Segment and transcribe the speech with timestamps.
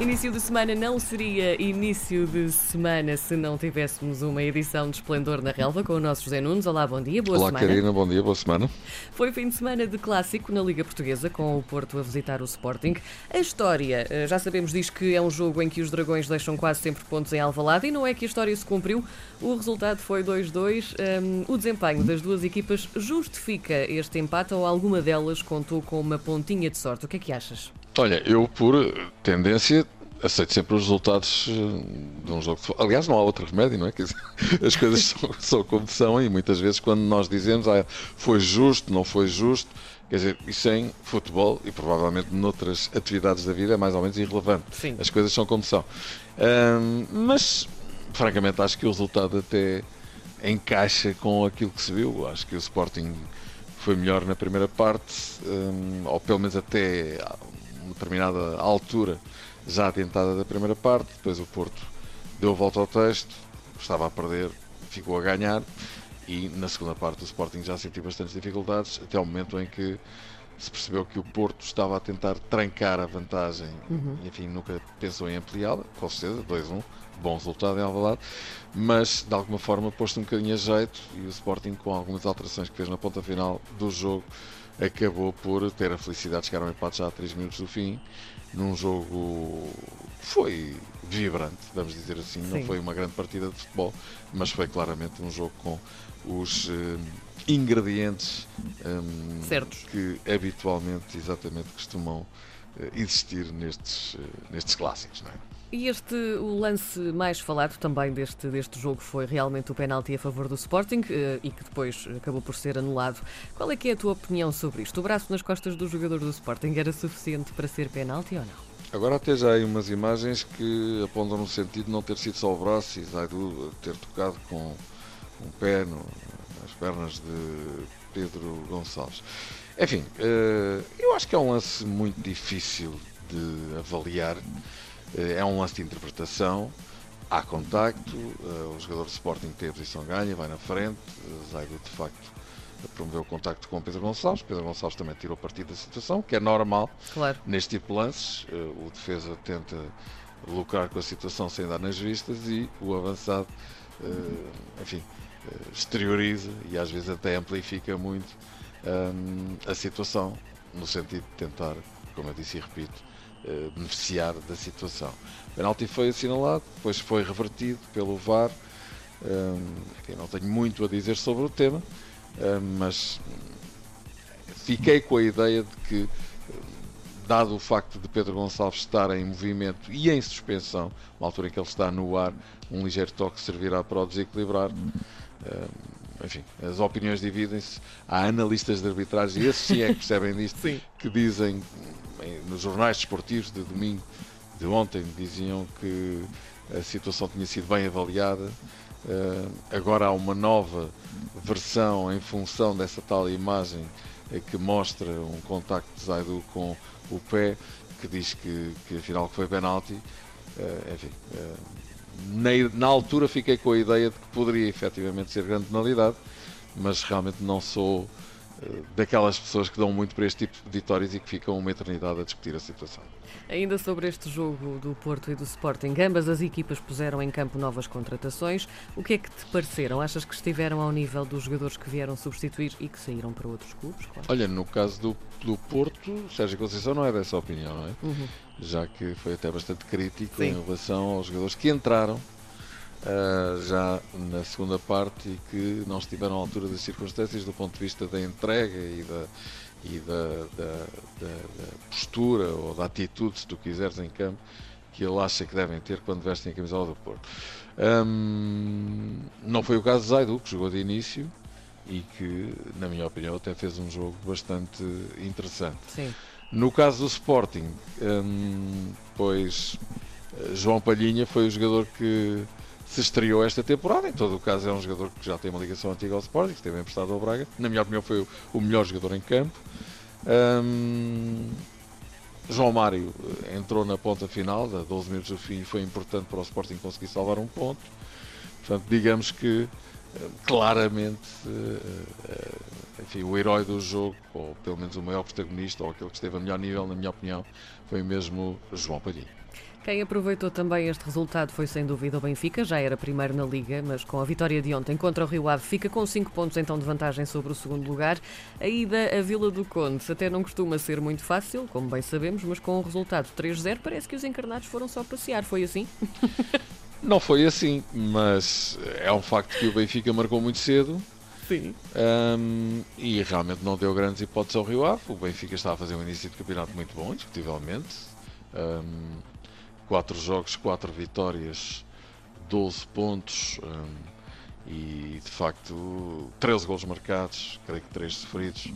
[0.00, 5.42] Início de semana não seria início de semana se não tivéssemos uma edição de Esplendor
[5.42, 6.66] na Relva com o nosso José Nunes.
[6.66, 7.66] Olá, bom dia, boa Olá, semana.
[7.66, 8.70] Karina, bom dia, boa semana.
[9.12, 12.46] Foi fim de semana de clássico na Liga Portuguesa, com o Porto a visitar o
[12.46, 12.94] Sporting.
[13.28, 16.56] A história, eh, já sabemos, diz que é um jogo em que os dragões deixam
[16.56, 19.04] quase sempre pontos em Alvalade e não é que a história se cumpriu.
[19.38, 20.94] O resultado foi 2-2.
[21.22, 26.18] Um, o desempenho das duas equipas justifica este empate ou alguma delas contou com uma
[26.18, 27.04] pontinha de sorte?
[27.04, 27.70] O que é que achas?
[27.98, 28.74] Olha, eu por
[29.22, 29.86] tendência
[30.22, 32.86] aceito sempre os resultados eh, de um jogo de futebol.
[32.86, 33.92] Aliás, não há outro remédio, não é?
[33.92, 34.16] Dizer,
[34.64, 37.84] as coisas são, são como são e muitas vezes quando nós dizemos ah,
[38.16, 39.70] foi justo, não foi justo,
[40.08, 44.18] quer dizer, isso em futebol e provavelmente noutras atividades da vida é mais ou menos
[44.18, 44.64] irrelevante.
[44.72, 44.96] Sim.
[44.98, 45.84] As coisas são como são.
[46.38, 47.68] Ahm, mas,
[48.12, 49.82] francamente, acho que o resultado até
[50.42, 52.26] encaixa com aquilo que se viu.
[52.28, 53.14] Acho que o Sporting
[53.78, 55.14] foi melhor na primeira parte,
[55.46, 57.18] ahm, ou pelo menos até
[57.92, 59.18] determinada altura
[59.66, 61.12] já adiantada da primeira parte.
[61.14, 61.82] Depois o Porto
[62.38, 63.34] deu volta ao texto,
[63.78, 64.50] estava a perder,
[64.88, 65.62] ficou a ganhar.
[66.28, 69.98] E na segunda parte o Sporting já sentiu bastantes dificuldades, até o momento em que
[70.56, 73.70] se percebeu que o Porto estava a tentar trancar a vantagem,
[74.24, 76.84] enfim, nunca pensou em ampliá-la, com certeza, 2-1,
[77.20, 78.20] bom resultado em Alvalade,
[78.74, 82.68] mas de alguma forma pôs-se um bocadinho a jeito e o Sporting, com algumas alterações
[82.68, 84.22] que fez na ponta final do jogo,
[84.80, 88.00] acabou por ter a felicidade de chegar ao empate já a 3 minutos do fim,
[88.54, 89.68] num jogo
[90.18, 92.66] que foi vibrante, vamos dizer assim, não Sim.
[92.66, 93.92] foi uma grande partida de futebol,
[94.32, 95.78] mas foi claramente um jogo com
[96.24, 96.98] os eh,
[97.52, 98.46] ingredientes
[98.84, 99.84] hum, Certos.
[99.90, 102.26] que habitualmente, exatamente, costumam
[102.94, 105.34] existir nestes, eh, nestes clássicos, não é?
[105.72, 110.18] E este, o lance mais falado também deste, deste jogo foi realmente o penalti a
[110.18, 113.20] favor do Sporting eh, e que depois acabou por ser anulado.
[113.54, 114.98] Qual é que é a tua opinião sobre isto?
[114.98, 118.70] O braço nas costas do jogador do Sporting era suficiente para ser penalti ou não?
[118.92, 122.36] Agora até já há aí umas imagens que apontam no sentido de não ter sido
[122.36, 124.74] só o braço e Zaidu ter tocado com
[125.40, 126.04] um pé no,
[126.60, 129.22] nas pernas de Pedro Gonçalves.
[129.80, 134.36] Enfim, eh, eu acho que é um lance muito difícil de avaliar.
[135.16, 136.70] Eh, É um lance de interpretação.
[137.30, 140.98] Há contacto, eh, o jogador de Sporting tem a posição ganha, vai na frente.
[141.50, 142.30] Zaidu de facto
[142.94, 144.42] promoveu o contacto com Pedro Gonçalves.
[144.42, 146.90] Pedro Gonçalves também tirou partido da situação, que é normal.
[147.14, 147.38] Claro.
[147.46, 149.76] Neste tipo de lances, o defesa tenta
[150.46, 153.46] lucrar com a situação sem dar nas vistas e o avançado,
[154.80, 155.02] enfim,
[155.72, 158.34] exterioriza e às vezes até amplifica muito
[158.84, 160.36] hum, a situação,
[160.74, 161.76] no sentido de tentar,
[162.14, 163.02] como eu disse e repito,
[163.44, 165.12] eh, beneficiar da situação.
[165.52, 168.50] O penalti foi assinalado, depois foi revertido pelo VAR.
[169.22, 171.82] Hum, enfim, não tenho muito a dizer sobre o tema,
[172.78, 173.20] mas
[174.64, 176.08] fiquei com a ideia de que,
[177.26, 181.50] dado o facto de Pedro Gonçalves estar em movimento e em suspensão, na altura em
[181.50, 182.32] que ele está no ar,
[182.70, 184.70] um ligeiro toque servirá para o desequilibrar.
[186.24, 187.80] Enfim, as opiniões dividem-se.
[188.08, 190.58] Há analistas de arbitragem, e esses sim é que percebem disto,
[190.98, 191.62] que dizem,
[192.22, 194.02] em- nos jornais desportivos de domingo,
[194.58, 196.22] de ontem, diziam que
[196.78, 198.50] a situação tinha sido bem avaliada.
[199.08, 200.90] Eh, agora há uma nova
[201.42, 203.82] versão em função dessa tal imagem
[204.30, 206.76] eh, que mostra um contacto de Zaidu com
[207.10, 207.56] o pé,
[208.00, 209.98] que diz que, que afinal foi penalti.
[210.58, 211.54] Eh, enfim, eh,
[212.28, 216.16] na, na altura fiquei com a ideia de que poderia efetivamente ser grande penalidade,
[216.76, 218.08] mas realmente não sou
[218.94, 222.20] daquelas pessoas que dão muito para este tipo de vitórias e que ficam uma eternidade
[222.20, 223.02] a discutir a situação.
[223.48, 227.58] Ainda sobre este jogo do Porto e do Sporting, ambas as equipas puseram em campo
[227.58, 228.68] novas contratações.
[228.96, 230.00] O que é que te pareceram?
[230.00, 233.72] Achas que estiveram ao nível dos jogadores que vieram substituir e que saíram para outros
[233.74, 234.06] clubes?
[234.06, 234.26] Claro.
[234.28, 237.92] Olha, no caso do, do Porto, Sérgio Conceição não é dessa opinião, não é?
[238.02, 238.28] Uhum.
[238.60, 240.48] Já que foi até bastante crítico Sim.
[240.48, 242.20] em relação aos jogadores que entraram
[243.06, 247.74] ah, já na segunda parte e que não estiveram à altura das circunstâncias do ponto
[247.74, 249.24] de vista da entrega e da,
[249.84, 250.86] e da, da-
[251.20, 254.38] da- postura ou da atitude, se tu quiseres, em campo,
[254.92, 257.26] que ele acha que devem ter quando vestem a camisola do Porto.
[257.78, 261.30] Hum, não foi o caso de Zaidu, que jogou de início
[261.86, 264.82] e que, na minha opinião, até fez um jogo bastante
[265.18, 265.78] interessante.
[265.88, 266.14] Sim.
[266.52, 267.70] No caso do Sporting,
[268.02, 269.76] hum, pois
[270.38, 272.42] eh, João Palhinha foi o jogador que
[272.90, 274.08] se estreou esta temporada.
[274.08, 276.52] Em todo o caso, é um jogador que já tem uma ligação antiga ao Sporting,
[276.52, 277.46] que esteve emprestado ao Braga.
[277.56, 279.56] Na minha opinião, foi o, melhor jogador em campo.
[280.26, 281.50] Hum,
[282.48, 283.14] João Mário
[283.44, 286.42] eh, entrou na ponta final, da 12 minutos do fim, e foi importante para o
[286.42, 287.80] Sporting conseguir salvar um ponto.
[288.58, 289.68] Portanto, digamos que
[290.16, 295.90] eh, claramente, eh, enfim, o herói do jogo, ou pelo menos o maior protagonista, ou
[295.90, 297.44] aquele que esteve a melhor nível, na minha opinião,
[297.88, 299.39] foi mesmo João Palhinha.
[299.82, 303.82] Quem aproveitou também este resultado foi sem dúvida o Benfica, já era primeiro na Liga,
[303.82, 306.78] mas com a vitória de ontem contra o Rio Ave fica com 5 pontos então
[306.78, 308.18] de vantagem sobre o segundo lugar.
[308.60, 312.44] A ida à Vila do Conde até não costuma ser muito fácil, como bem sabemos,
[312.44, 315.86] mas com o resultado 3-0 parece que os encarnados foram só passear, foi assim?
[317.02, 321.00] Não foi assim, mas é um facto que o Benfica marcou muito cedo.
[321.48, 321.74] Sim.
[321.96, 325.00] Um, e realmente não deu grandes hipóteses ao Rio Ave.
[325.08, 327.88] O Benfica está a fazer um início de campeonato muito bom, indiscutivelmente.
[328.54, 329.29] Um,
[329.90, 331.84] quatro jogos, quatro vitórias,
[332.48, 338.72] 12 pontos um, e de facto 13 gols marcados, creio que 3 sofridos.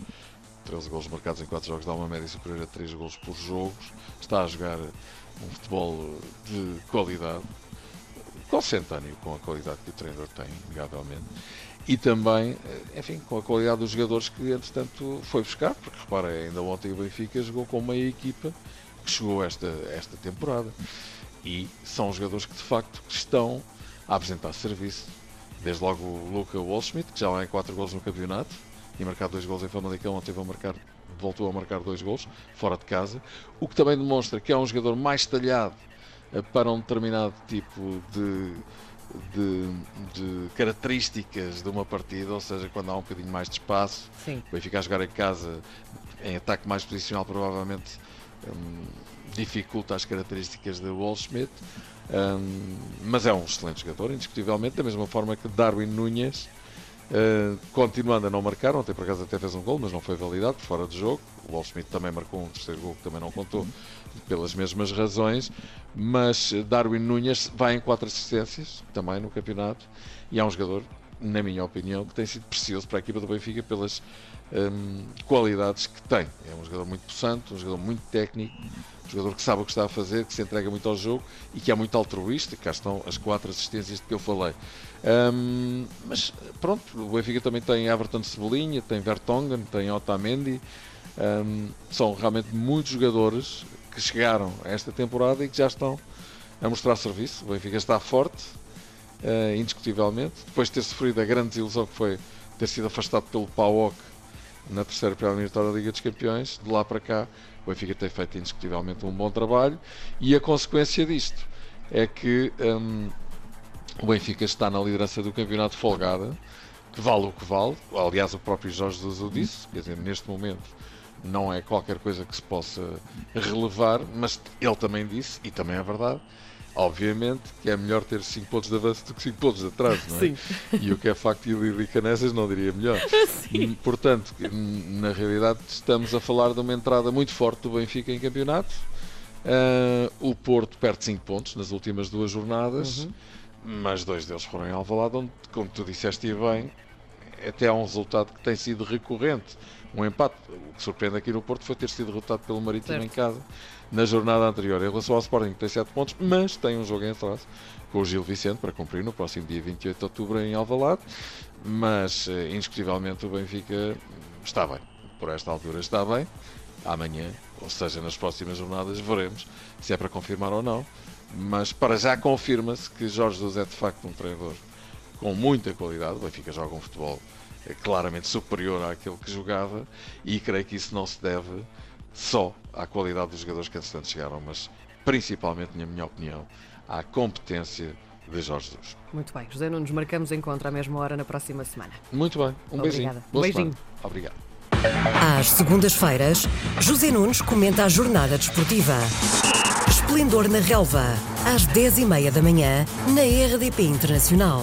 [0.65, 3.73] 13 gols marcados em 4 jogos dá uma média superior a 3 gols por jogo.
[4.21, 7.45] Está a jogar um futebol de qualidade
[8.51, 11.23] consentâneo com a qualidade que o treinador tem, inegavelmente.
[11.87, 16.29] E também, eh, enfim, com a qualidade dos jogadores que, entretanto, foi buscar, porque repara,
[16.29, 18.53] ainda ontem o Benfica jogou com meia equipa
[19.05, 20.73] que chegou esta, esta temporada.
[21.45, 23.63] E são jogadores que, de facto, estão
[24.09, 25.07] a apresentar serviço.
[25.63, 28.55] Desde logo o Luca Wallschmidt, que já vai em 4 gols no campeonato,
[28.99, 30.75] e marcar 2 gols em Famalicão, ontem vão marcar,
[31.19, 33.23] voltou a marcar 2 gols, fora de casa.
[33.61, 35.75] O que também demonstra que é um jogador mais talhado
[36.33, 38.55] eh, para um determinado tipo de,
[39.33, 39.69] de,
[40.15, 44.43] de, características de uma partida, ou seja, quando há um bocadinho mais de espaço, Sim.
[44.51, 45.61] vai ficar a jogar em casa
[46.23, 47.99] em ataque mais posicional, provavelmente
[48.49, 48.85] um,
[49.35, 51.51] dificulta as características de Wall Schmidt.
[52.11, 56.49] Um, mas é um excelente jogador, indiscutivelmente, da mesma forma que Darwin Núñez,
[57.11, 60.15] uh, continuando a não marcar, ontem por acaso até fez um gol, mas não foi
[60.15, 61.21] validado, fora de jogo.
[61.49, 63.67] O Wall Schmidt também marcou um terceiro gol que também não contou
[64.29, 65.51] pelas mesmas razões,
[65.95, 69.87] mas Darwin Núñez vai em quatro assistências também no campeonato
[70.31, 70.83] e é um jogador,
[71.21, 74.03] na minha opinião, que tem sido precioso para a equipa do Benfica pelas
[74.53, 76.27] um, qualidades que tem.
[76.51, 78.55] É um jogador muito possante, um jogador muito técnico,
[79.07, 81.23] um jogador que sabe o que está a fazer, que se entrega muito ao jogo
[81.55, 82.57] e que é muito altruísta.
[82.57, 84.55] Cá estão as quatro assistências de que eu falei.
[85.33, 90.61] Um, mas pronto, o Benfica também tem Everton Cebolinha, tem Vertonghen, tem Otamendi.
[91.17, 95.99] Um, são realmente muitos jogadores que chegaram esta temporada e que já estão
[96.61, 97.45] a mostrar serviço.
[97.45, 98.45] O Benfica está forte,
[99.23, 100.35] uh, indiscutivelmente.
[100.47, 102.19] Depois de ter sofrido a grande desilusão que foi
[102.59, 103.95] ter sido afastado pelo PAOK
[104.71, 107.29] na terceira eliminatória da Liga dos Campeões, de lá para cá,
[107.67, 109.79] o Benfica tem feito indiscutivelmente um bom trabalho
[110.21, 111.47] e a consequência disto
[111.91, 113.11] é que um,
[114.01, 116.37] o Benfica está na liderança do campeonato folgada,
[116.93, 117.77] que vale o que vale.
[117.95, 120.63] Aliás, o próprio Jorge Jesus o disse, quer dizer, neste momento
[121.23, 123.01] não é qualquer coisa que se possa
[123.35, 126.21] relevar, mas ele também disse, e também é verdade,
[126.75, 130.01] obviamente que é melhor ter 5 pontos de avanço do que 5 pontos de atraso,
[130.11, 130.21] não é?
[130.21, 130.37] Sim.
[130.81, 132.99] E o que é facto de Lili Canessas não diria melhor.
[133.29, 133.77] Sim.
[133.83, 138.75] Portanto, na realidade estamos a falar de uma entrada muito forte do Benfica em campeonato.
[139.45, 143.13] Uh, o Porto perde 5 pontos nas últimas duas jornadas, Uhum.
[143.83, 146.73] mas dois deles foram em Alvalade, onde, como tu disseste e bem,
[147.47, 149.59] até há um resultado que tem sido recorrente,
[149.97, 150.35] um empate.
[150.49, 153.05] O que surpreende aqui no Porto foi ter sido derrotado pelo Marítimo Certo.
[153.05, 153.41] em casa
[153.91, 154.83] na jornada anterior.
[154.83, 157.47] Em relação ao Sporting, que tem 7 pontos, mas tem um jogo em atraso
[157.93, 161.01] com o Gil Vicente para cumprir no próximo dia 28 de outubro em Alvalade.
[161.65, 163.97] Mas, eh, indiscutivelmente, o Benfica
[164.45, 164.81] está bem.
[165.19, 166.27] Por esta altura está bem.
[166.85, 167.31] Amanhã,
[167.61, 169.47] ou seja, nas próximas jornadas, veremos
[169.81, 170.85] se é para confirmar ou não.
[171.37, 174.53] Mas para já confirma-se que Jorge Jesus é de facto um treinador
[175.19, 176.17] com muita qualidade.
[176.17, 177.19] O Benfica joga um futebol
[177.83, 179.87] claramente superior àquele que jogava
[180.25, 181.65] e creio que isso não se deve
[182.13, 184.69] só à qualidade dos jogadores que entretanto chegaram, mas
[185.05, 186.47] principalmente, na minha opinião,
[186.89, 187.95] à competência
[188.29, 188.97] de Jorge Jesus.
[189.13, 191.93] Muito bem, José Nunes, marcamos encontro à mesma hora na próxima semana.
[192.13, 193.09] Muito bem, um beijinho.
[193.11, 193.25] Obrigada.
[193.33, 193.73] Boa Beijinho.
[193.73, 193.79] semana.
[194.03, 194.35] Obrigado.
[195.39, 196.47] Às segundas-feiras,
[196.81, 198.95] José Nunes comenta a jornada desportiva.
[199.89, 201.05] Esplendor na Relva,
[201.47, 204.63] às 10h30 da manhã, na RDP Internacional.